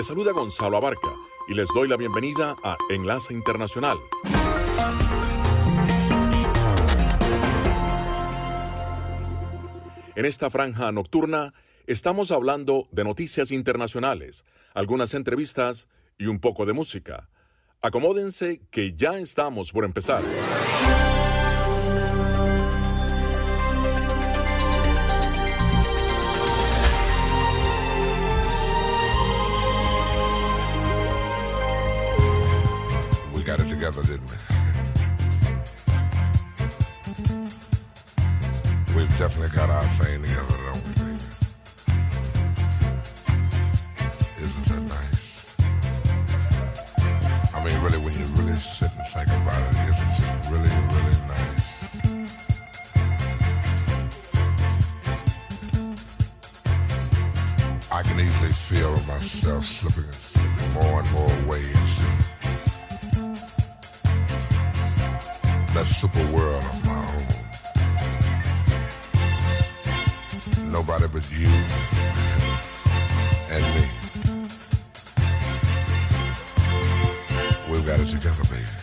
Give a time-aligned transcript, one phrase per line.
[0.00, 1.14] Les saluda Gonzalo Abarca
[1.46, 3.98] y les doy la bienvenida a Enlace Internacional.
[10.16, 11.52] En esta franja nocturna
[11.86, 15.86] estamos hablando de noticias internacionales, algunas entrevistas
[16.16, 17.28] y un poco de música.
[17.82, 20.22] Acomódense que ya estamos por empezar.
[39.20, 41.20] Definitely got our thing together, don't we, baby?
[44.40, 45.56] Isn't that nice?
[47.54, 51.18] I mean, really, when you really sit and think about it, isn't it really, really
[51.28, 51.68] nice?
[57.92, 61.89] I can easily feel myself slipping, slipping more and more away
[65.80, 66.92] that super world of my
[70.58, 70.70] own.
[70.70, 71.48] nobody but you
[73.50, 73.84] and me.
[77.70, 78.79] We've got it together, baby.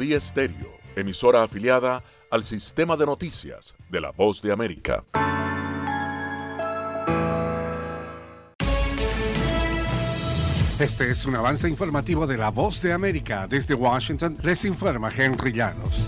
[0.00, 5.04] Melodía Estéreo emisora afiliada al sistema de noticias de la Voz de América.
[10.78, 13.46] Este es un avance informativo de la Voz de América.
[13.46, 16.06] Desde Washington les informa Henry Llanos.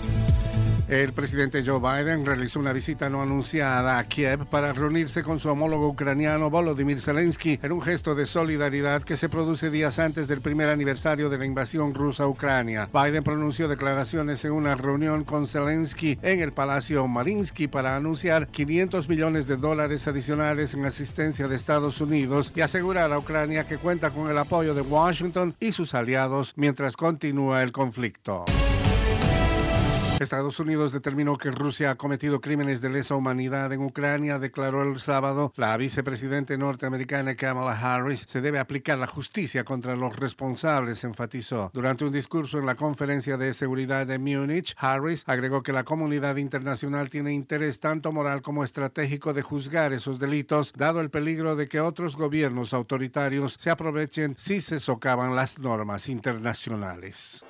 [0.89, 5.49] El presidente Joe Biden realizó una visita no anunciada a Kiev para reunirse con su
[5.49, 10.41] homólogo ucraniano Volodymyr Zelensky en un gesto de solidaridad que se produce días antes del
[10.41, 12.89] primer aniversario de la invasión rusa a Ucrania.
[12.93, 19.07] Biden pronunció declaraciones en una reunión con Zelensky en el Palacio Marinsky para anunciar 500
[19.07, 24.11] millones de dólares adicionales en asistencia de Estados Unidos y asegurar a Ucrania que cuenta
[24.11, 28.43] con el apoyo de Washington y sus aliados mientras continúa el conflicto.
[30.19, 34.99] Estados Unidos determinó que Rusia ha cometido crímenes de lesa humanidad en Ucrania, declaró el
[34.99, 35.51] sábado.
[35.55, 41.71] La vicepresidente norteamericana Kamala Harris se debe aplicar la justicia contra los responsables, enfatizó.
[41.73, 46.37] Durante un discurso en la conferencia de seguridad de Múnich, Harris agregó que la comunidad
[46.37, 51.67] internacional tiene interés tanto moral como estratégico de juzgar esos delitos, dado el peligro de
[51.67, 57.43] que otros gobiernos autoritarios se aprovechen si se socavan las normas internacionales.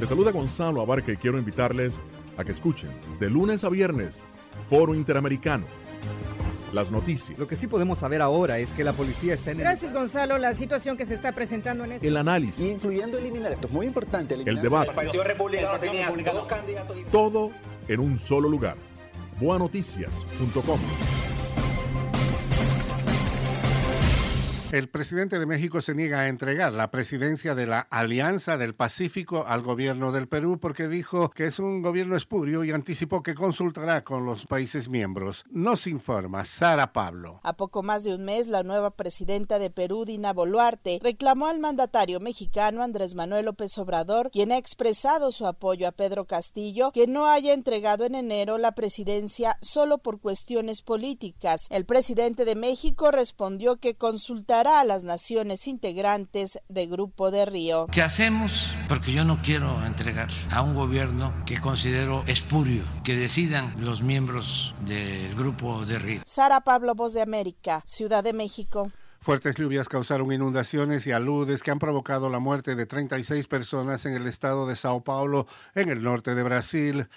[0.00, 2.00] Les saluda Gonzalo Abarca y quiero invitarles
[2.36, 4.22] a que escuchen de lunes a viernes
[4.68, 5.66] Foro Interamericano.
[6.72, 7.38] Las noticias.
[7.38, 9.62] Lo que sí podemos saber ahora es que la policía está en el...
[9.62, 10.38] Gracias, Gonzalo.
[10.38, 12.08] La situación que se está presentando en este...
[12.08, 12.64] El análisis.
[12.64, 14.34] Incluyendo eliminar, esto es muy importante.
[14.34, 14.90] El debate.
[14.90, 16.96] El Partido Republicano tenía dos candidatos.
[17.12, 17.52] Todo
[17.86, 18.76] en un solo lugar.
[19.40, 20.80] Boanoticias.com.
[24.74, 29.44] El presidente de México se niega a entregar la presidencia de la Alianza del Pacífico
[29.46, 34.02] al gobierno del Perú porque dijo que es un gobierno espurio y anticipó que consultará
[34.02, 35.44] con los países miembros.
[35.48, 37.38] Nos informa Sara Pablo.
[37.44, 41.60] A poco más de un mes, la nueva presidenta de Perú, Dina Boluarte, reclamó al
[41.60, 47.06] mandatario mexicano Andrés Manuel López Obrador, quien ha expresado su apoyo a Pedro Castillo, que
[47.06, 51.68] no haya entregado en enero la presidencia solo por cuestiones políticas.
[51.70, 57.86] El presidente de México respondió que consultará a las naciones integrantes de Grupo de Río.
[57.92, 58.52] ¿Qué hacemos?
[58.88, 64.74] Porque yo no quiero entregar a un gobierno que considero espurio, que decidan los miembros
[64.86, 66.22] del Grupo de Río.
[66.24, 68.90] Sara Pablo, Voz de América, Ciudad de México.
[69.20, 74.14] Fuertes lluvias causaron inundaciones y aludes que han provocado la muerte de 36 personas en
[74.14, 77.08] el estado de Sao Paulo, en el norte de Brasil.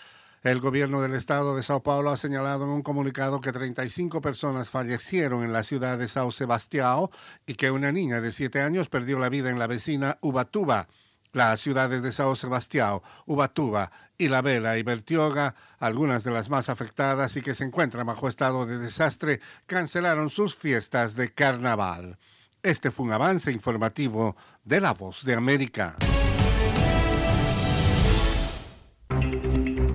[0.43, 4.69] El gobierno del estado de Sao Paulo ha señalado en un comunicado que 35 personas
[4.69, 7.09] fallecieron en la ciudad de Sao Sebastião
[7.47, 10.87] y que una niña de 7 años perdió la vida en la vecina Ubatuba.
[11.33, 17.35] Las ciudades de Sao Sebastião, Ubatuba, La Vela y Bertioga, algunas de las más afectadas
[17.35, 22.19] y que se encuentran bajo estado de desastre, cancelaron sus fiestas de carnaval.
[22.61, 25.95] Este fue un avance informativo de La Voz de América.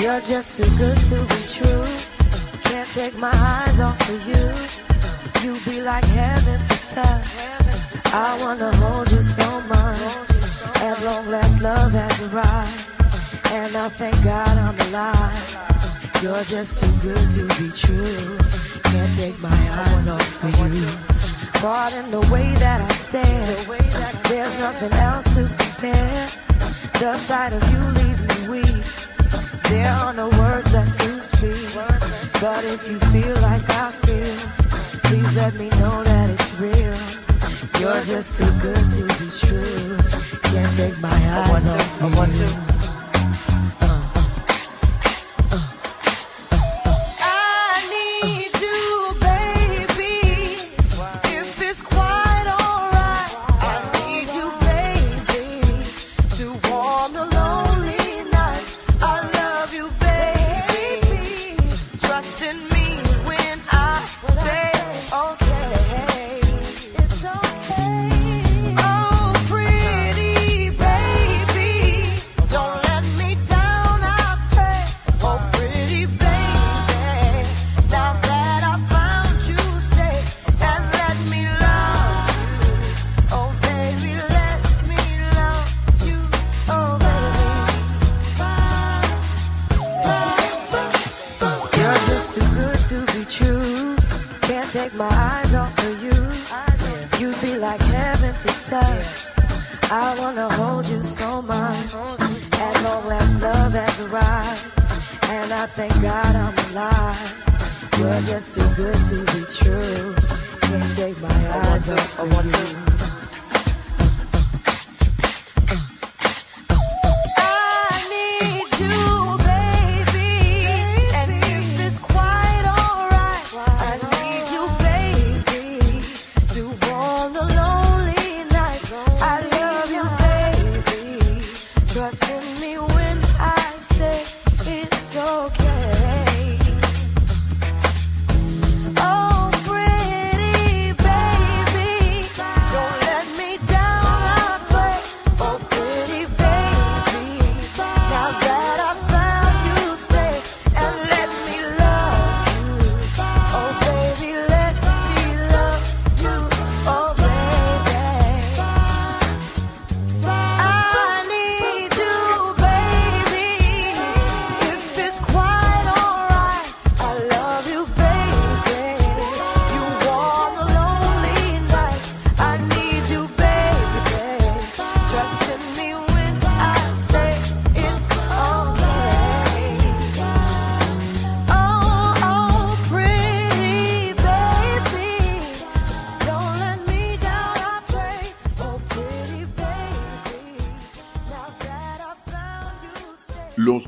[0.00, 1.86] You're just too good to be true.
[2.62, 4.44] Can't take my eyes off of you.
[5.44, 8.14] You be like heaven to touch.
[8.14, 10.30] I wanna hold you so much.
[10.82, 12.88] At long last, love has arrived.
[13.52, 15.58] And I thank God I'm alive.
[16.22, 18.38] You're just too good to be true.
[18.84, 20.88] Can't take my eyes off of you.
[21.60, 23.56] Caught in the way that I stare.
[24.30, 26.26] There's nothing else to compare.
[26.98, 28.84] The sight of you leaves me weak.
[29.70, 31.74] There are no words left to speak.
[32.40, 34.36] But if you feel like I feel,
[35.04, 36.98] please let me know that it's real.
[37.80, 39.96] You're just too good to be true.
[40.50, 42.02] Can't take my eyes off
[42.40, 42.69] you.
[105.74, 107.34] thank God I'm alive.
[107.98, 110.14] You're just too good to be true.
[110.60, 112.89] Can't take my eyes off of you.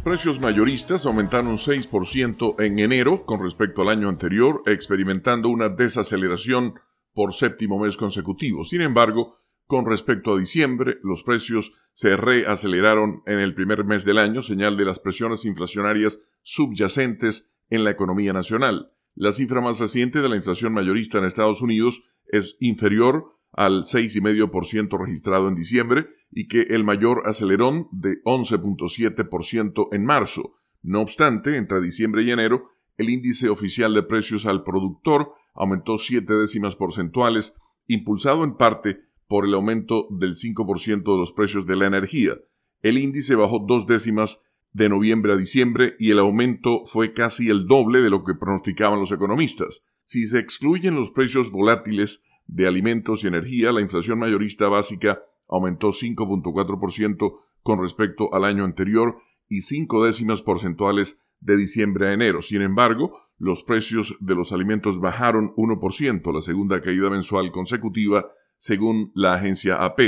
[0.01, 6.75] Precios mayoristas aumentaron 6% en enero con respecto al año anterior, experimentando una desaceleración
[7.15, 8.67] por séptimo mes consecutivo.
[8.67, 14.19] Sin embargo, con respecto a diciembre, los precios se reaceleraron en el primer mes del
[14.19, 18.93] año, señal de las presiones inflacionarias subyacentes en la economía nacional.
[19.15, 24.99] La cifra más reciente de la inflación mayorista en Estados Unidos es inferior al 6,5%
[24.99, 30.55] registrado en diciembre y que el mayor acelerón de 11.7% en marzo.
[30.83, 36.35] No obstante, entre diciembre y enero, el índice oficial de precios al productor aumentó siete
[36.35, 37.57] décimas porcentuales,
[37.87, 42.37] impulsado en parte por el aumento del 5% de los precios de la energía.
[42.83, 44.43] El índice bajó dos décimas
[44.73, 48.99] de noviembre a diciembre y el aumento fue casi el doble de lo que pronosticaban
[48.99, 49.87] los economistas.
[50.05, 55.89] Si se excluyen los precios volátiles de alimentos y energía, la inflación mayorista básica aumentó
[55.89, 59.17] 5.4% con respecto al año anterior
[59.49, 62.41] y cinco décimas porcentuales de diciembre a enero.
[62.41, 69.13] Sin embargo, los precios de los alimentos bajaron 1%, la segunda caída mensual consecutiva, según
[69.15, 70.01] la agencia AP.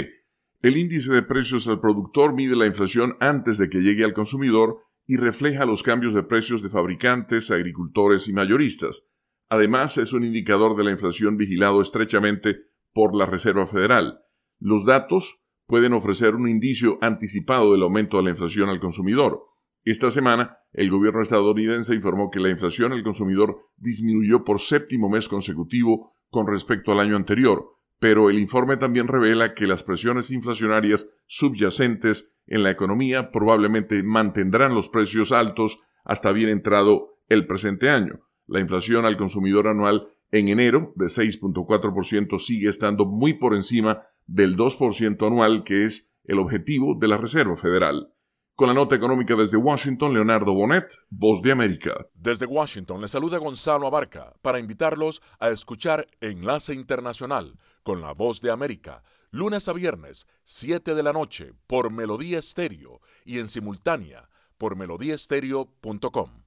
[0.62, 4.79] El índice de precios al productor mide la inflación antes de que llegue al consumidor
[5.07, 9.09] y refleja los cambios de precios de fabricantes, agricultores y mayoristas.
[9.49, 12.57] Además, es un indicador de la inflación vigilado estrechamente
[12.93, 14.21] por la Reserva Federal.
[14.59, 19.43] Los datos pueden ofrecer un indicio anticipado del aumento de la inflación al consumidor.
[19.85, 25.29] Esta semana, el gobierno estadounidense informó que la inflación al consumidor disminuyó por séptimo mes
[25.29, 31.23] consecutivo con respecto al año anterior, pero el informe también revela que las presiones inflacionarias
[31.27, 38.21] subyacentes en la economía probablemente mantendrán los precios altos hasta bien entrado el presente año.
[38.47, 44.57] La inflación al consumidor anual en enero de 6.4% sigue estando muy por encima del
[44.57, 48.11] 2% anual que es el objetivo de la Reserva Federal.
[48.57, 52.07] Con la nota económica desde Washington, Leonardo Bonet, Voz de América.
[52.15, 58.41] Desde Washington le saluda Gonzalo Abarca para invitarlos a escuchar Enlace Internacional con la Voz
[58.41, 64.29] de América, lunes a viernes, 7 de la noche, por Melodía Estéreo y en simultánea
[64.57, 66.44] por melodíaestéreo.com.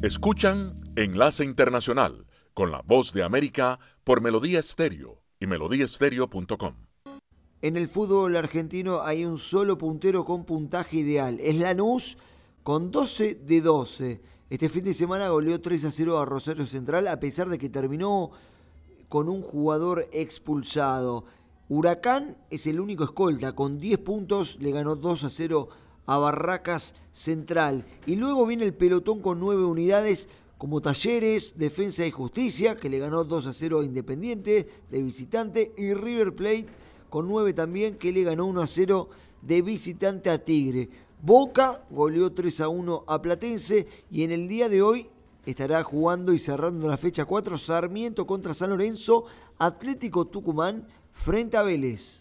[0.00, 6.74] Escuchan Enlace Internacional con la voz de América por Melodía Estéreo y melodíaestéreo.com.
[7.62, 11.40] En el fútbol argentino hay un solo puntero con puntaje ideal.
[11.40, 12.16] Es Lanús
[12.62, 14.20] con 12 de 12.
[14.48, 17.68] Este fin de semana goleó 3 a 0 a Rosario Central a pesar de que
[17.68, 18.30] terminó
[19.08, 21.24] con un jugador expulsado.
[21.68, 26.94] Huracán es el único escolta, con 10 puntos le ganó 2 a 0 a Barracas
[27.12, 27.84] Central.
[28.06, 32.98] Y luego viene el pelotón con 9 unidades como Talleres, Defensa y Justicia, que le
[32.98, 36.66] ganó 2 a 0 a Independiente de visitante, y River Plate
[37.10, 39.08] con 9 también, que le ganó 1 a 0
[39.42, 40.88] de visitante a Tigre.
[41.20, 45.08] Boca goleó 3 a 1 a Platense y en el día de hoy
[45.46, 49.24] estará jugando y cerrando la fecha 4 Sarmiento contra San Lorenzo,
[49.58, 52.18] Atlético Tucumán frente a Vélez.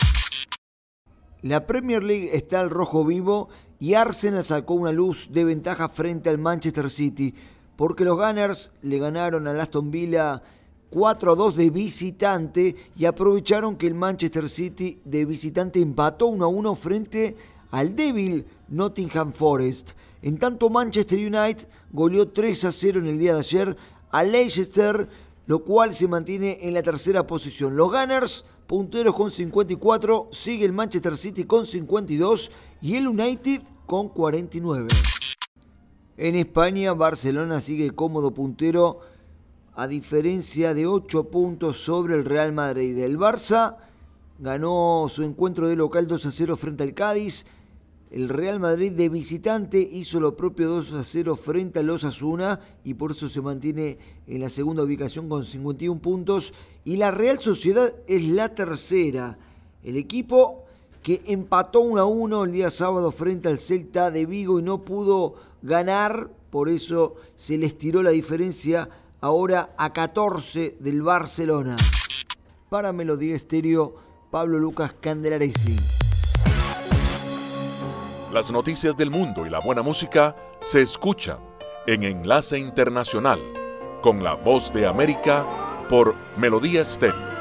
[1.43, 6.29] La Premier League está al rojo vivo y Arsenal sacó una luz de ventaja frente
[6.29, 7.33] al Manchester City
[7.75, 10.41] porque los Gunners le ganaron al Aston Villa
[10.89, 16.45] 4 a 2 de visitante y aprovecharon que el Manchester City de visitante empató 1
[16.45, 17.35] a 1 frente
[17.71, 19.91] al débil Nottingham Forest.
[20.21, 23.77] En tanto Manchester United goleó 3 a 0 en el día de ayer
[24.09, 25.07] a Leicester,
[25.45, 27.75] lo cual se mantiene en la tercera posición.
[27.75, 34.09] Los Gunners punteros con 54, sigue el Manchester City con 52 y el United con
[34.09, 34.87] 49.
[36.17, 38.99] En España, Barcelona sigue cómodo puntero
[39.75, 42.97] a diferencia de 8 puntos sobre el Real Madrid.
[42.97, 43.77] El Barça
[44.39, 47.45] ganó su encuentro de local 2 a 0 frente al Cádiz.
[48.09, 52.93] El Real Madrid de visitante hizo lo propio 2 a 0 frente al Osasuna y
[52.93, 56.53] por eso se mantiene en la segunda ubicación con 51 puntos.
[56.83, 59.37] Y la Real Sociedad es la tercera.
[59.83, 60.66] El equipo
[61.07, 64.81] que empató 1 a 1 el día sábado frente al Celta de Vigo y no
[64.81, 66.29] pudo ganar.
[66.49, 68.89] Por eso se les tiró la diferencia
[69.21, 71.77] ahora a 14 del Barcelona.
[72.67, 73.95] Para Melodía Estéreo,
[74.31, 75.77] Pablo Lucas Candelaresi.
[78.33, 81.37] Las noticias del mundo y la buena música se escuchan
[81.85, 83.39] en Enlace Internacional
[84.01, 87.36] con la voz de América por Melodía Estéreo.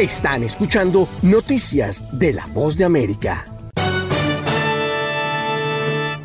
[0.00, 3.44] Están escuchando Noticias de la Voz de América.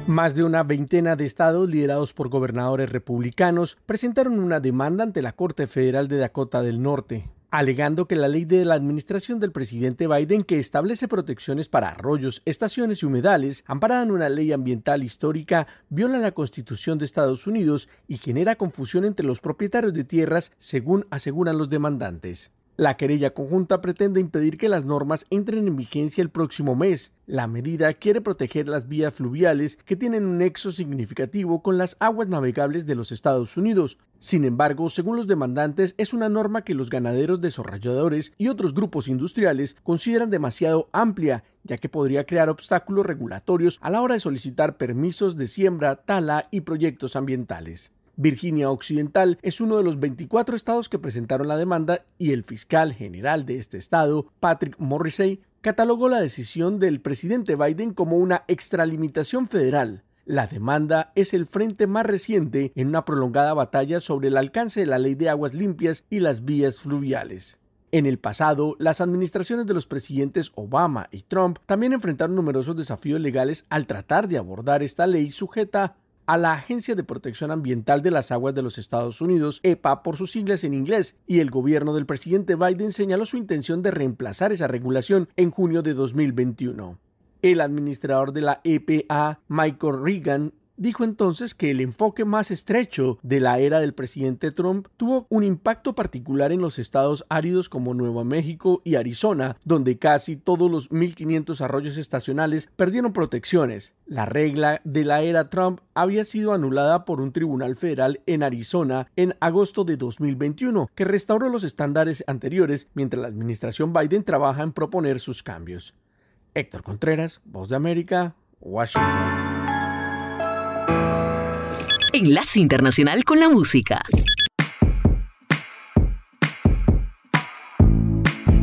[0.07, 5.33] Más de una veintena de estados liderados por gobernadores republicanos presentaron una demanda ante la
[5.33, 10.07] Corte Federal de Dakota del Norte, alegando que la ley de la administración del presidente
[10.07, 15.67] Biden que establece protecciones para arroyos, estaciones y humedales, amparada en una ley ambiental histórica,
[15.89, 21.07] viola la Constitución de Estados Unidos y genera confusión entre los propietarios de tierras, según
[21.09, 22.53] aseguran los demandantes.
[22.77, 27.13] La querella conjunta pretende impedir que las normas entren en vigencia el próximo mes.
[27.25, 32.27] La medida quiere proteger las vías fluviales que tienen un nexo significativo con las aguas
[32.27, 33.97] navegables de los Estados Unidos.
[34.19, 39.07] Sin embargo, según los demandantes, es una norma que los ganaderos desarrolladores y otros grupos
[39.07, 44.75] industriales consideran demasiado amplia, ya que podría crear obstáculos regulatorios a la hora de solicitar
[44.75, 47.93] permisos de siembra, tala y proyectos ambientales.
[48.17, 52.93] Virginia Occidental es uno de los 24 estados que presentaron la demanda y el fiscal
[52.93, 59.47] general de este estado, Patrick Morrissey, catalogó la decisión del presidente Biden como una extralimitación
[59.47, 60.03] federal.
[60.25, 64.85] La demanda es el frente más reciente en una prolongada batalla sobre el alcance de
[64.85, 67.59] la ley de aguas limpias y las vías fluviales.
[67.91, 73.21] En el pasado, las administraciones de los presidentes Obama y Trump también enfrentaron numerosos desafíos
[73.21, 78.11] legales al tratar de abordar esta ley sujeta a la Agencia de Protección Ambiental de
[78.11, 81.93] las Aguas de los Estados Unidos, EPA por sus siglas en inglés, y el gobierno
[81.93, 86.97] del presidente Biden señaló su intención de reemplazar esa regulación en junio de 2021.
[87.41, 93.39] El administrador de la EPA, Michael Reagan, Dijo entonces que el enfoque más estrecho de
[93.39, 98.25] la era del presidente Trump tuvo un impacto particular en los estados áridos como Nueva
[98.25, 103.95] México y Arizona, donde casi todos los 1.500 arroyos estacionales perdieron protecciones.
[104.05, 109.07] La regla de la era Trump había sido anulada por un tribunal federal en Arizona
[109.15, 114.73] en agosto de 2021, que restauró los estándares anteriores mientras la administración Biden trabaja en
[114.73, 115.95] proponer sus cambios.
[116.53, 119.44] Héctor Contreras, Voz de América, Washington.
[122.15, 124.01] Enlace Internacional con la Música.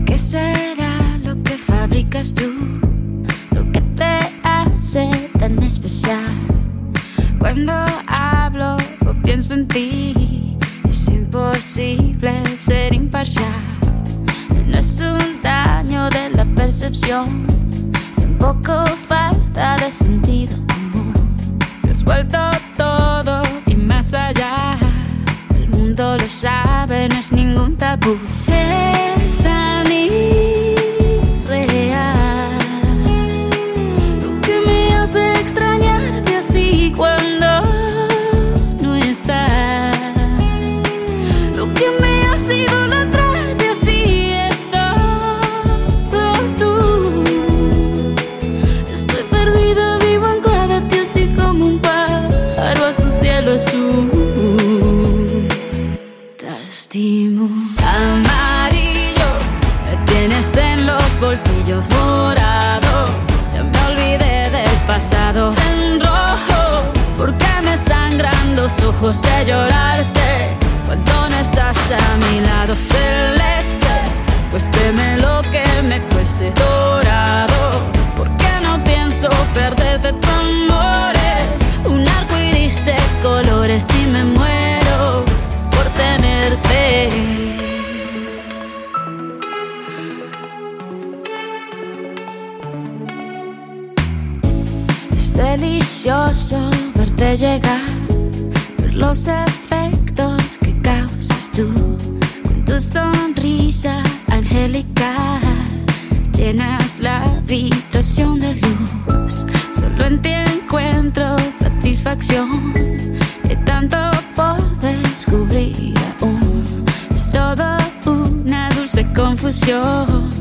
[0.07, 2.51] ¿Qué será lo que fabricas tú?
[3.51, 6.33] Lo que te hace tan especial.
[7.38, 7.73] Cuando
[8.07, 10.57] hablo o pienso en ti,
[10.88, 13.53] es imposible ser imparcial.
[14.67, 17.47] No es un daño de la percepción,
[18.17, 21.12] tampoco falta de sentido común.
[21.83, 22.38] Te has vuelto
[24.14, 24.77] allá.
[25.55, 28.18] El mundo lo sabe, no es ningún tabú.
[69.03, 72.77] Ojos de llorarte cuando no estás a mi lado.
[72.77, 73.95] Celeste,
[74.51, 76.53] cuésteme lo que me cueste.
[76.53, 77.81] Dorado,
[78.17, 81.12] porque no pienso perderte tu amor.
[81.17, 85.25] Es un arco iris de colores y me muero
[85.73, 87.09] por tenerte.
[95.17, 97.81] Es delicioso verte llegar,
[99.27, 101.69] efectos que causas tú
[102.43, 105.41] con tu sonrisa angelical.
[106.37, 112.73] Llenas la habitación de luz, solo en ti encuentro satisfacción.
[113.49, 113.97] Hay tanto
[114.35, 120.33] por descubrir aún, es todo una dulce confusión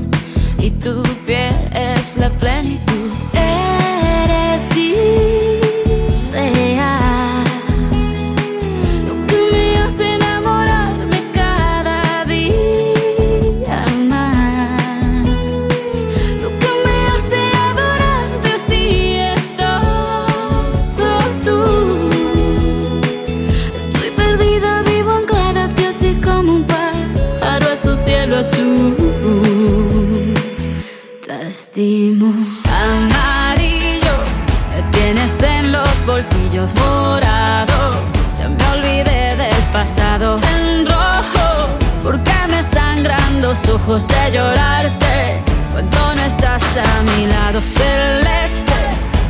[0.58, 2.91] y tu piel es la plenitud.
[43.92, 48.80] Ojos de llorarte cuando no estás a mi lado celeste.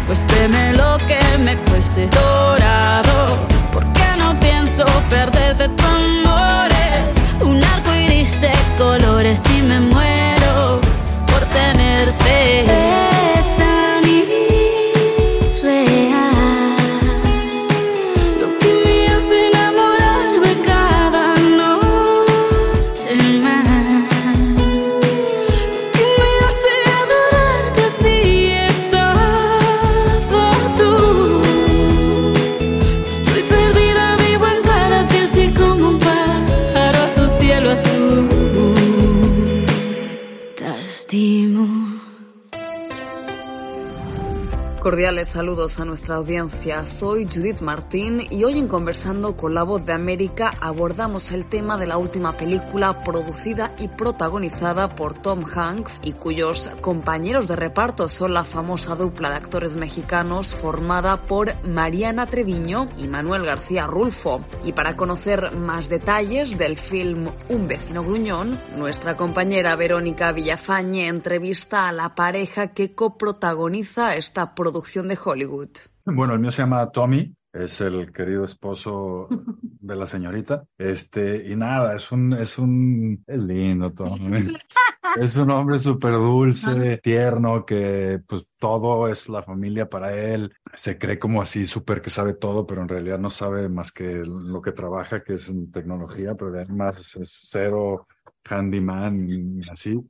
[0.06, 3.40] Cuésteme lo que me cueste dorado,
[3.74, 6.70] porque no pienso perderte tu amor.
[6.72, 10.11] Es un arco iris de colores y me muero
[41.12, 41.91] destino.
[44.82, 46.88] Cordiales saludos a nuestra audiencia.
[46.88, 51.78] Soy Judith Martín y hoy en Conversando con la Voz de América abordamos el tema
[51.78, 58.10] de la última película producida y protagonizada por Tom Hanks y cuyos compañeros de reparto
[58.10, 64.44] son la famosa dupla de actores mexicanos formada por Mariana Treviño y Manuel García Rulfo.
[64.64, 71.88] Y para conocer más detalles del film Un vecino gruñón, nuestra compañera Verónica Villafañe entrevista
[71.88, 75.70] a la pareja que coprotagoniza esta producción producción de Hollywood?
[76.06, 79.28] Bueno, el mío se llama Tommy, es el querido esposo
[79.62, 80.66] de la señorita.
[80.78, 84.48] Este, y nada, es un, es un, es lindo Tommy.
[85.20, 90.54] Es un hombre súper dulce, tierno, que pues todo es la familia para él.
[90.74, 94.24] Se cree como así súper que sabe todo, pero en realidad no sabe más que
[94.24, 98.08] lo que trabaja, que es en tecnología, pero además es cero
[98.46, 100.02] handyman y así.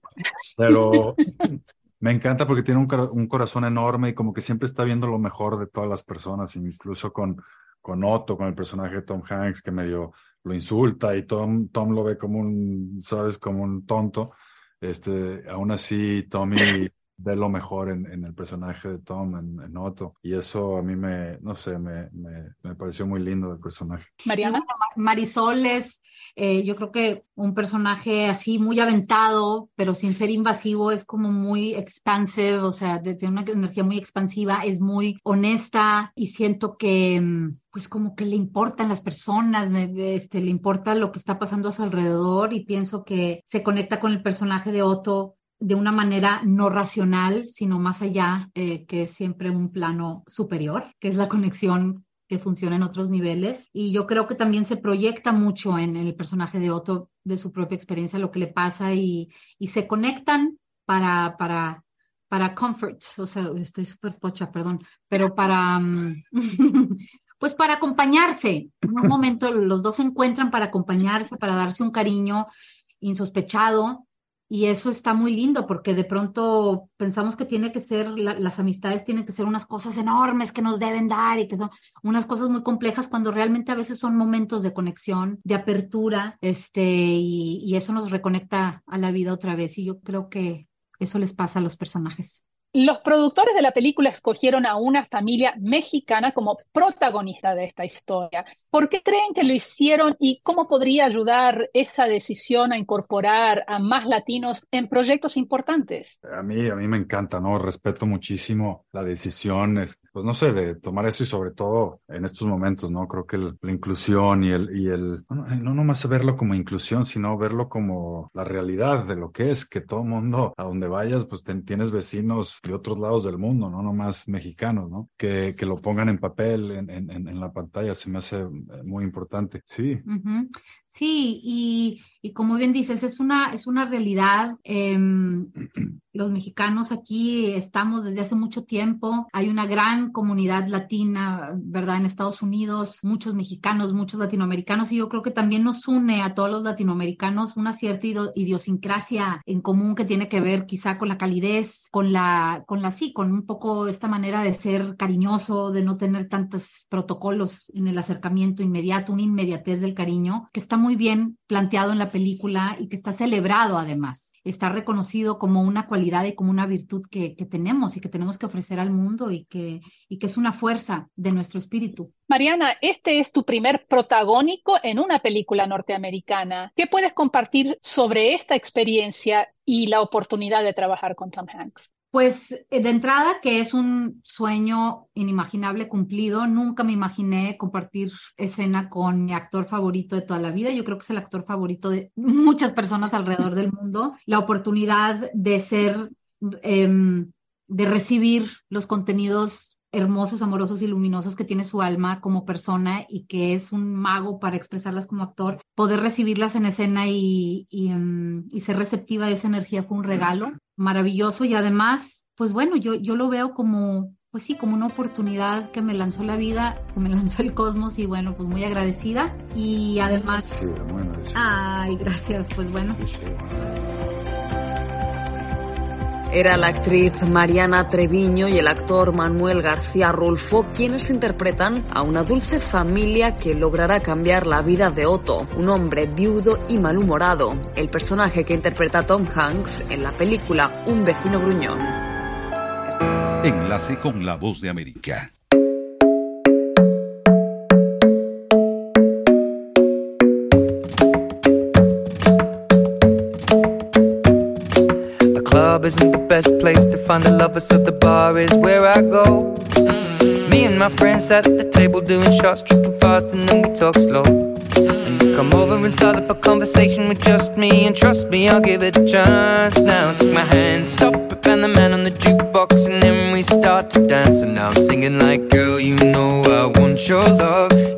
[0.56, 1.16] Pero
[2.02, 5.58] me encanta porque tiene un, corazón enorme y como que siempre está viendo lo mejor
[5.60, 7.42] de todas las personas, incluso con,
[7.80, 10.12] con Otto, con el personaje de Tom Hanks, que medio
[10.44, 14.32] lo insulta y Tom, Tom lo ve como un, sabes, como un tonto.
[14.80, 16.90] Este, aún así, Tommy
[17.24, 20.16] ve lo mejor en, el personaje de Tom, en, Otto.
[20.22, 24.06] Y eso a mí me, no sé, me, me, pareció muy lindo el personaje.
[24.26, 24.64] Mariana.
[24.96, 26.02] Marisol es,
[26.36, 31.32] eh, yo creo que un personaje así muy aventado, pero sin ser invasivo, es como
[31.32, 37.20] muy expansive, o sea, tiene una energía muy expansiva, es muy honesta y siento que
[37.22, 41.70] mm, pues como que le importan las personas, este, le importa lo que está pasando
[41.70, 45.92] a su alrededor y pienso que se conecta con el personaje de Otto de una
[45.92, 51.16] manera no racional, sino más allá, eh, que es siempre un plano superior, que es
[51.16, 53.70] la conexión que funciona en otros niveles.
[53.72, 57.52] Y yo creo que también se proyecta mucho en, el personaje de Otto, de su
[57.52, 59.30] propia experiencia, lo que le pasa y,
[59.62, 61.84] se conectan para, para,
[62.28, 65.80] para comfort, o sea, estoy súper pocha, perdón, pero para...
[65.80, 66.24] Mm,
[67.38, 68.70] pues para acompañarse.
[68.82, 72.48] En un momento los dos se encuentran para acompañarse, para darse un cariño
[73.00, 74.08] insospechado
[74.54, 79.06] y eso está muy lindo porque de pronto pensamos que tiene que ser, las amistades
[79.06, 81.70] tienen que ser unas cosas enormes que nos deben dar y que son
[82.04, 86.84] unas cosas muy complejas cuando realmente a veces son momentos de conexión, de apertura, este,
[86.84, 89.78] y, y eso nos reconecta a la vida otra vez.
[89.78, 90.68] Y yo creo que
[91.00, 92.44] eso les pasa a los personajes.
[92.74, 98.46] Los productores de la película escogieron a una familia mexicana como protagonista de esta historia.
[98.70, 103.78] ¿Por qué creen que lo hicieron y cómo podría ayudar esa decisión a incorporar a
[103.80, 106.18] más latinos en proyectos importantes?
[106.24, 107.60] A mí, a mí me encanta, ¿no?
[107.60, 112.48] Respeto muchísimo la decisión, pues no sé, de tomar eso y sobre todo en estos
[112.48, 113.06] momentos, ¿no?
[113.06, 117.38] Creo que la inclusión y el, y el no, no nomás verlo como inclusión, sino
[117.38, 121.44] verlo como la realidad de lo que es, que todo mundo, a donde vayas, pues
[121.44, 125.10] tienes vecinos de otros lados del mundo, no nomás mexicanos, ¿no?
[125.18, 128.50] Que, que lo pongan en papel, en, en, en, la pantalla, se me hace eh,
[128.84, 129.62] muy importante.
[129.66, 130.00] Sí.
[130.94, 134.58] Sí, y, y, como bien dices, es una, es una realidad.
[134.66, 135.50] Em,
[136.14, 139.28] los mexicanos aquí estamos desde hace mucho tiempo.
[139.32, 141.96] Hay una gran comunidad latina, ¿verdad?
[141.96, 146.34] En Estados Unidos, muchos mexicanos, muchos latinoamericanos, y yo creo que también nos une a
[146.34, 151.18] todos los latinoamericanos una cierta idiosincrasia en común que tiene que ver quizá con la
[151.18, 155.84] calidez, con la, con la sí, con un poco esta manera de ser cariñoso, de
[155.84, 160.96] no tener tantos protocolos en el acercamiento inmediato, una inmediatez del cariño, que está muy
[160.96, 164.34] bien planteado en la película y que está celebrado además.
[164.44, 168.48] Está reconocido como una cualidad y como una virtud que, tenemos y que tenemos que
[168.48, 172.12] ofrecer al mundo y que, y que es una fuerza de nuestro espíritu.
[172.28, 176.74] Mariana, este es tu primer protagónico en una película norteamericana.
[176.76, 181.92] ¿Qué puedes compartir sobre esta experiencia y la oportunidad de trabajar con Tom Hanks?
[182.12, 186.46] Pues eh, de entrada que es un sueño inimaginable cumplido.
[186.46, 190.72] Nunca me imaginé compartir escena con mi actor favorito de toda la vida.
[190.72, 194.18] Yo creo que es el actor favorito de muchas personas alrededor del mundo.
[194.26, 196.12] La oportunidad de ser,
[196.64, 197.32] em,
[197.68, 203.26] de recibir los contenidos hermosos, amorosos y luminosos que tiene su alma como persona y
[203.26, 208.62] que es un mago para expresarlas como actor, poder recibirlas en escena y, em, y,
[208.62, 213.16] ser receptiva de esa energía fue un regalo maravilloso y además, pues bueno, yo, yo
[213.16, 217.10] lo veo como, pues sí, como una oportunidad que me lanzó la vida, que me
[217.16, 220.68] lanzó el cosmos y bueno, pues muy agradecida y además...
[221.36, 222.96] Ay, gracias, pues bueno.
[226.34, 232.24] Era la actriz Mariana Treviño y el actor Manuel García Rulfo quienes interpretan a una
[232.24, 237.90] dulce familia que logrará cambiar la vida de Otto, un hombre viudo y malhumorado, el
[237.90, 241.80] personaje que interpreta Tom Hanks en la película Un vecino gruñón.
[243.44, 245.32] Enlace con la voz de América.
[257.12, 259.54] Find a lover, so the bar is where I go.
[260.50, 263.96] Me and my friends at the table doing shots, tripping fast, and then we talk
[263.96, 264.24] slow.
[264.78, 268.62] And come over and start up a conversation with just me, and trust me, I'll
[268.62, 269.78] give it a chance.
[269.78, 273.42] Now take my hand, stop it, and the man on the jukebox, and then we
[273.42, 274.42] start to dance.
[274.42, 277.91] And now I'm singing like, girl, you know I want your love.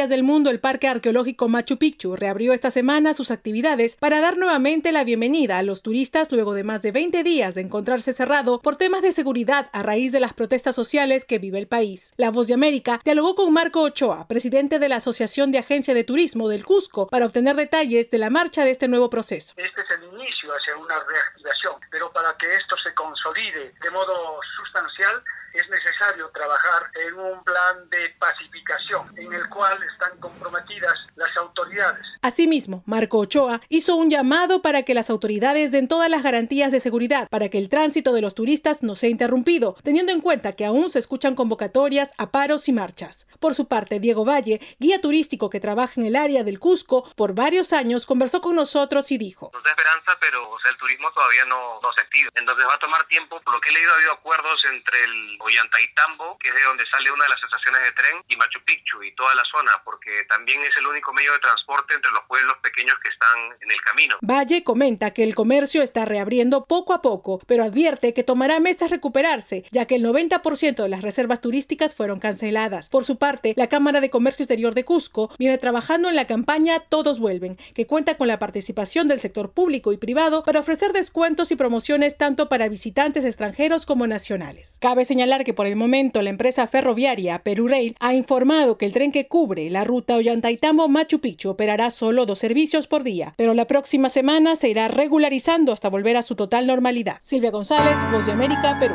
[0.00, 4.38] Maravillas del mundo, el Parque Arqueológico Machu Picchu reabrió esta semana sus actividades para dar
[4.38, 8.62] nuevamente la bienvenida a los turistas luego de más de 20 días de encontrarse cerrado
[8.62, 12.14] por temas de seguridad a raíz de las protestas sociales que vive el país.
[12.16, 16.04] La Voz de América dialogó con Marco Ochoa, presidente de la Asociación de Agencia de
[16.04, 19.52] Turismo del Cusco, para obtener detalles de la marcha de este nuevo proceso.
[19.58, 24.40] Este es el inicio hacia una reactivación, pero para que esto se consolide de modo
[24.56, 25.22] sustancial,
[25.60, 32.04] es necesario trabajar en un plan de pacificación en el cual están comprometidas las autoridades.
[32.22, 36.80] Asimismo, Marco Ochoa hizo un llamado para que las autoridades den todas las garantías de
[36.80, 40.64] seguridad para que el tránsito de los turistas no sea interrumpido, teniendo en cuenta que
[40.64, 43.26] aún se escuchan convocatorias a paros y marchas.
[43.40, 47.34] Por su parte, Diego Valle, guía turístico que trabaja en el área del Cusco por
[47.34, 51.10] varios años, conversó con nosotros y dijo: Nos da esperanza, pero o sea, el turismo
[51.12, 52.30] todavía no, no se activa.
[52.34, 53.40] Entonces va a tomar tiempo.
[53.40, 56.84] Por lo que he leído, ha habido acuerdos entre el Ollantaytambo, que es de donde
[56.86, 60.24] sale una de las estaciones de tren, y Machu Picchu y toda la zona, porque
[60.28, 63.80] también es el único medio de transporte entre los pueblos pequeños que están en el
[63.82, 64.16] camino.
[64.20, 68.90] Valle comenta que el comercio está reabriendo poco a poco, pero advierte que tomará meses
[68.90, 72.90] recuperarse, ya que el 90% de las reservas turísticas fueron canceladas.
[72.90, 76.80] Por su parte, la Cámara de Comercio Exterior de Cusco viene trabajando en la campaña
[76.88, 81.50] Todos vuelven, que cuenta con la participación del sector público y privado para ofrecer descuentos
[81.50, 84.78] y promociones tanto para visitantes extranjeros como nacionales.
[84.80, 88.92] Cabe señalar que por el momento la empresa ferroviaria Perú Rail ha informado que el
[88.92, 93.66] tren que cubre la ruta Ollantaytambo-Machu Picchu operará solo dos servicios por día, pero la
[93.66, 97.18] próxima semana se irá regularizando hasta volver a su total normalidad.
[97.20, 98.94] Silvia González, Voz de América, Perú.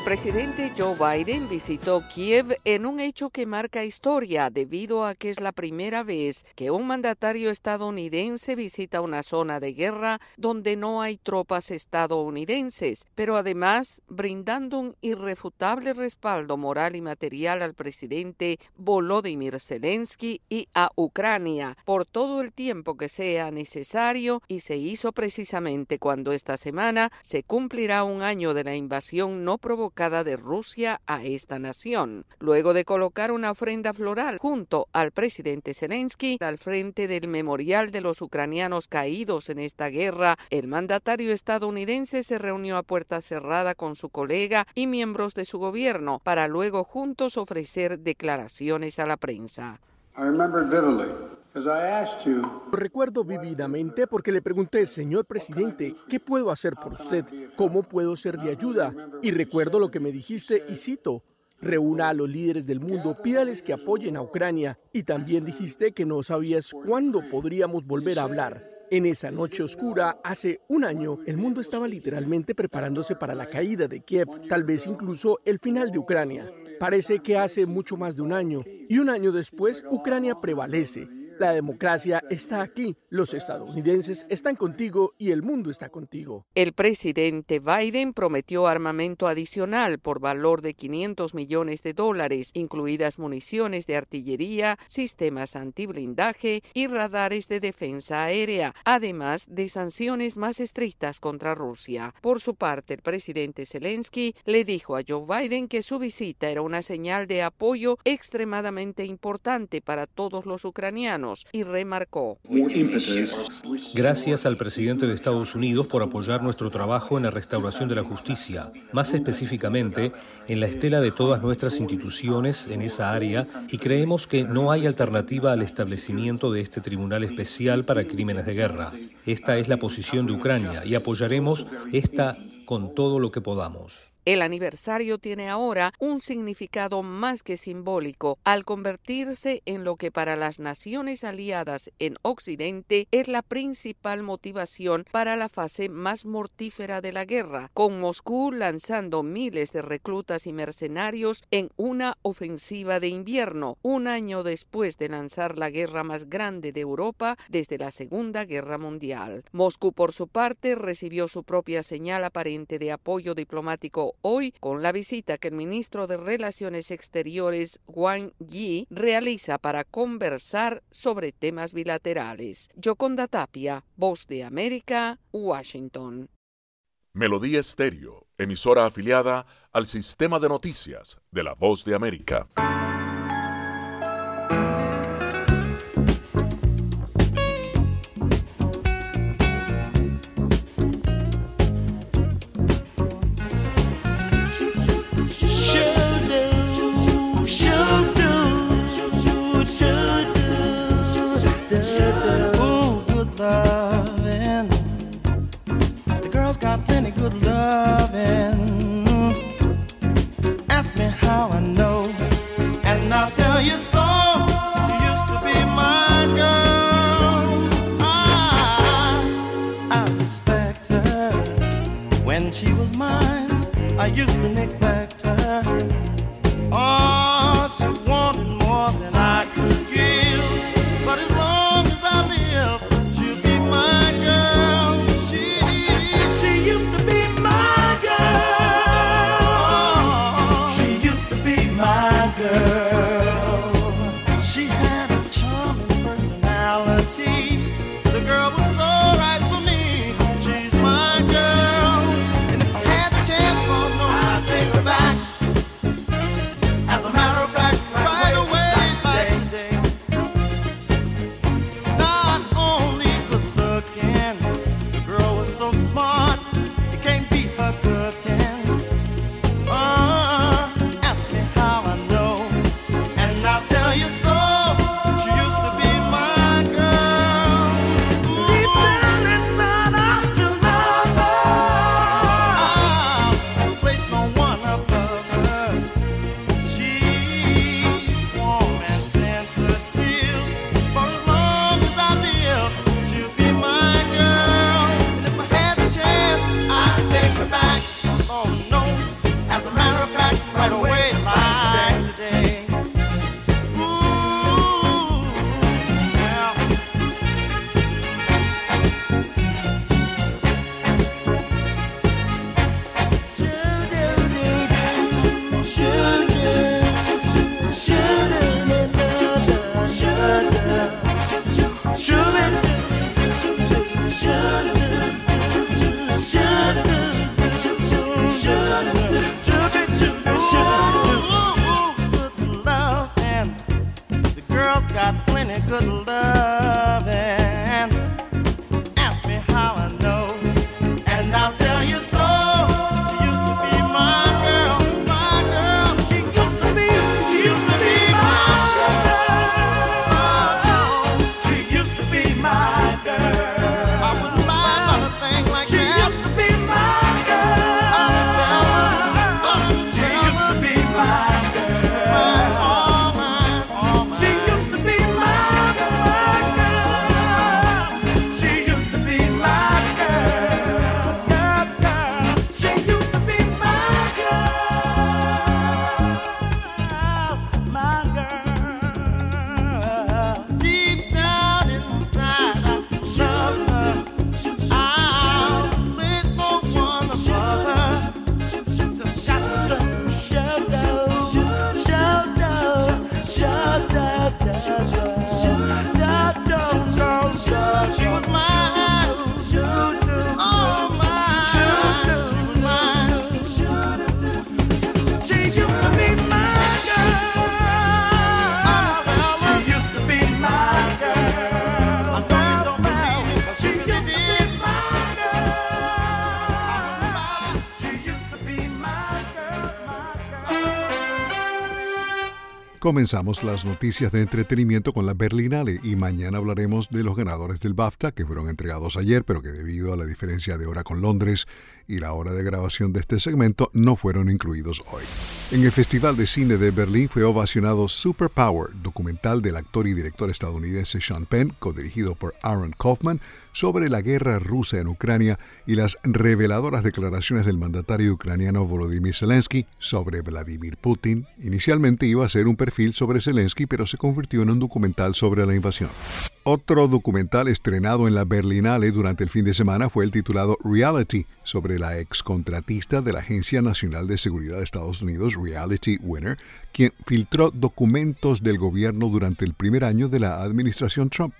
[0.00, 5.28] El presidente Joe Biden visitó Kiev en un hecho que marca historia debido a que
[5.28, 11.02] es la primera vez que un mandatario estadounidense visita una zona de guerra donde no
[11.02, 19.60] hay tropas estadounidenses, pero además brindando un irrefutable respaldo moral y material al presidente Volodymyr
[19.60, 25.98] Zelensky y a Ucrania por todo el tiempo que sea necesario y se hizo precisamente
[25.98, 29.89] cuando esta semana se cumplirá un año de la invasión no provocada
[30.24, 32.24] de Rusia a esta nación.
[32.38, 38.00] Luego de colocar una ofrenda floral junto al presidente Zelensky al frente del memorial de
[38.00, 43.96] los ucranianos caídos en esta guerra, el mandatario estadounidense se reunió a puerta cerrada con
[43.96, 49.80] su colega y miembros de su gobierno para luego juntos ofrecer declaraciones a la prensa.
[52.70, 57.24] Recuerdo vividamente porque le pregunté, señor presidente, ¿qué puedo hacer por usted?
[57.56, 58.94] ¿Cómo puedo ser de ayuda?
[59.20, 61.24] Y recuerdo lo que me dijiste y cito,
[61.60, 64.78] reúna a los líderes del mundo, pídales que apoyen a Ucrania.
[64.92, 68.70] Y también dijiste que no sabías cuándo podríamos volver a hablar.
[68.92, 73.86] En esa noche oscura, hace un año, el mundo estaba literalmente preparándose para la caída
[73.88, 76.52] de Kiev, tal vez incluso el final de Ucrania.
[76.78, 81.08] Parece que hace mucho más de un año, y un año después Ucrania prevalece
[81.40, 86.46] la democracia está aquí, los estadounidenses están contigo y el mundo está contigo.
[86.54, 93.86] El presidente Biden prometió armamento adicional por valor de 500 millones de dólares, incluidas municiones
[93.86, 101.54] de artillería, sistemas antiblindaje y radares de defensa aérea, además de sanciones más estrictas contra
[101.54, 102.14] Rusia.
[102.20, 106.60] Por su parte, el presidente Zelensky le dijo a Joe Biden que su visita era
[106.60, 112.38] una señal de apoyo extremadamente importante para todos los ucranianos y remarcó.
[113.94, 118.02] Gracias al presidente de Estados Unidos por apoyar nuestro trabajo en la restauración de la
[118.02, 120.12] justicia, más específicamente
[120.48, 124.86] en la estela de todas nuestras instituciones en esa área y creemos que no hay
[124.86, 128.92] alternativa al establecimiento de este Tribunal Especial para Crímenes de Guerra.
[129.26, 134.12] Esta es la posición de Ucrania y apoyaremos esta con todo lo que podamos.
[134.30, 140.36] El aniversario tiene ahora un significado más que simbólico al convertirse en lo que para
[140.36, 147.10] las naciones aliadas en Occidente es la principal motivación para la fase más mortífera de
[147.12, 153.78] la guerra, con Moscú lanzando miles de reclutas y mercenarios en una ofensiva de invierno,
[153.82, 158.78] un año después de lanzar la guerra más grande de Europa desde la Segunda Guerra
[158.78, 159.42] Mundial.
[159.50, 164.92] Moscú, por su parte, recibió su propia señal aparente de apoyo diplomático hoy con la
[164.92, 172.68] visita que el ministro de Relaciones Exteriores, Wang Yi, realiza para conversar sobre temas bilaterales.
[172.74, 176.28] Yoconda Tapia, Voz de América, Washington.
[177.12, 182.48] Melodía Estéreo, emisora afiliada al sistema de noticias de la Voz de América.
[207.20, 209.06] good loving.
[210.70, 212.06] Ask me how I know,
[212.82, 214.06] and I'll tell you so.
[214.86, 217.44] She used to be my girl.
[218.00, 219.20] I,
[219.90, 221.32] I respect her.
[222.24, 223.52] When she was mine,
[223.98, 225.62] I used to neglect her.
[226.72, 227.09] Oh.
[422.90, 427.72] Comenzamos las noticias de entretenimiento con la Berlinale y mañana hablaremos de los ganadores del
[427.72, 431.46] BAFTA que fueron entregados ayer, pero que debido a la diferencia de hora con Londres
[431.90, 435.02] y la hora de grabación de este segmento no fueron incluidos hoy.
[435.50, 440.30] En el Festival de Cine de Berlín fue ovacionado Superpower, documental del actor y director
[440.30, 443.20] estadounidense Sean Penn, codirigido por Aaron Kaufman,
[443.52, 449.66] sobre la guerra rusa en Ucrania y las reveladoras declaraciones del mandatario ucraniano Volodymyr Zelensky
[449.78, 451.26] sobre Vladimir Putin.
[451.42, 455.44] Inicialmente iba a ser un perfil sobre Zelensky, pero se convirtió en un documental sobre
[455.44, 455.90] la invasión.
[456.42, 461.26] Otro documental estrenado en la Berlinale durante el fin de semana fue el titulado Reality,
[461.42, 466.38] sobre la excontratista de la Agencia Nacional de Seguridad de Estados Unidos, Reality Winner,
[466.72, 471.34] quien filtró documentos del gobierno durante el primer año de la administración Trump.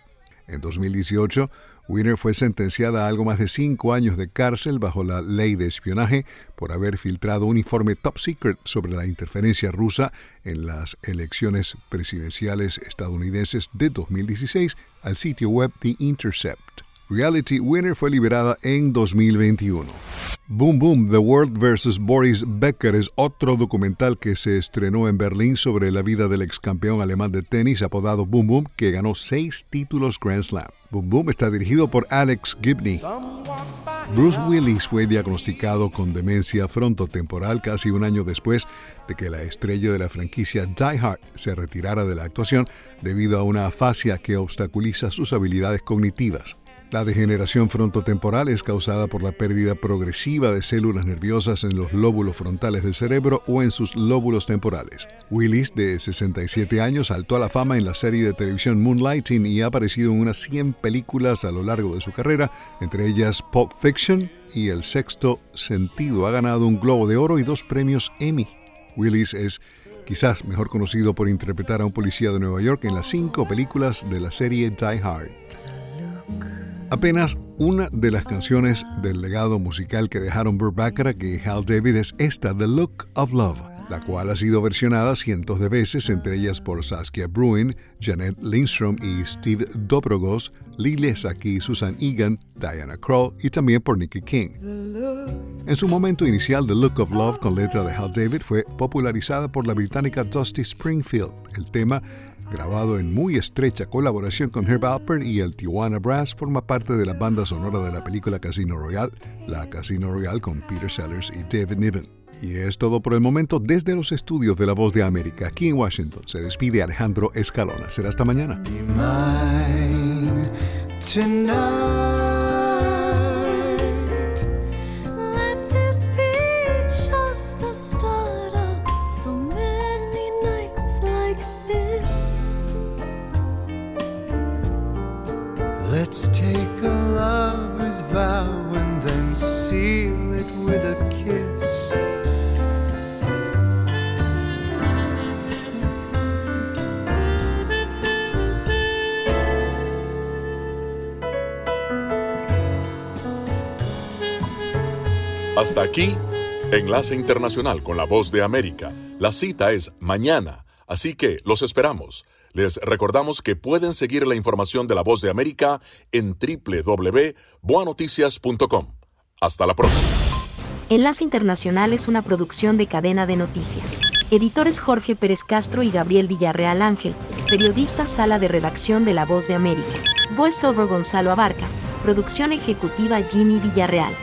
[0.47, 1.51] En 2018,
[1.91, 5.67] Winner fue sentenciada a algo más de cinco años de cárcel bajo la ley de
[5.67, 6.25] espionaje
[6.55, 10.13] por haber filtrado un informe top secret sobre la interferencia rusa
[10.45, 16.90] en las elecciones presidenciales estadounidenses de 2016 al sitio web The Intercept.
[17.11, 19.91] Reality Winner fue liberada en 2021.
[20.47, 21.99] Boom Boom, The World vs.
[21.99, 26.61] Boris Becker es otro documental que se estrenó en Berlín sobre la vida del ex
[26.61, 30.69] campeón alemán de tenis apodado Boom Boom, que ganó seis títulos Grand Slam.
[30.93, 33.01] Boom Boom está dirigido por Alex Gibney.
[34.15, 38.69] Bruce Willis fue diagnosticado con demencia frontotemporal casi un año después
[39.09, 42.67] de que la estrella de la franquicia Die Hard se retirara de la actuación
[43.03, 46.57] debido a una afasia que obstaculiza sus habilidades cognitivas.
[46.91, 52.35] La degeneración frontotemporal es causada por la pérdida progresiva de células nerviosas en los lóbulos
[52.35, 55.07] frontales del cerebro o en sus lóbulos temporales.
[55.31, 59.63] Willis, de 67 años, saltó a la fama en la serie de televisión Moonlighting y
[59.63, 63.71] ha aparecido en unas 100 películas a lo largo de su carrera, entre ellas Pulp
[63.81, 66.27] Fiction y El Sexto Sentido.
[66.27, 68.49] Ha ganado un Globo de Oro y dos premios Emmy.
[68.97, 69.61] Willis es
[70.07, 74.05] quizás mejor conocido por interpretar a un policía de Nueva York en las cinco películas
[74.11, 75.31] de la serie Die Hard.
[76.91, 81.95] Apenas una de las canciones del legado musical que dejaron Burt Bacharach y Hal David
[81.95, 86.35] es esta, The Look of Love, la cual ha sido versionada cientos de veces, entre
[86.35, 93.35] ellas por Saskia Bruin, Janet Lindstrom y Steve Dobrogos, Lily Saki, Susan Egan, Diana Krall
[93.39, 94.49] y también por Nicky King.
[95.67, 99.47] En su momento inicial, The Look of Love con letra de Hal David fue popularizada
[99.47, 101.33] por la británica Dusty Springfield.
[101.57, 102.03] El tema
[102.51, 107.07] grabado en muy estrecha colaboración con Herb Alpert y el Tijuana Brass, forma parte de
[107.07, 109.13] la banda sonora de la película Casino Royale,
[109.47, 112.09] la Casino Royale con Peter Sellers y David Niven.
[112.43, 115.69] Y es todo por el momento desde los estudios de La Voz de América, aquí
[115.69, 116.23] en Washington.
[116.27, 117.89] Se despide Alejandro Escalona.
[117.89, 118.63] Será hasta mañana.
[136.11, 141.95] Let's take a lover's vow and then seal it with a kiss.
[155.57, 156.17] Hasta aquí,
[156.73, 158.93] Enlace Internacional con la Voz de América.
[159.21, 162.25] La cita es mañana, así que los esperamos.
[162.53, 165.81] Les recordamos que pueden seguir la información de la Voz de América
[166.13, 168.95] en www.boanoticias.com.
[169.41, 170.01] Hasta la próxima.
[170.89, 174.01] Enlace Internacional es una producción de cadena de noticias.
[174.33, 177.15] Editores Jorge Pérez Castro y Gabriel Villarreal Ángel.
[177.49, 179.89] Periodista Sala de Redacción de La Voz de América.
[180.37, 181.67] Voiceover Gonzalo Abarca.
[182.03, 184.15] Producción ejecutiva Jimmy Villarreal.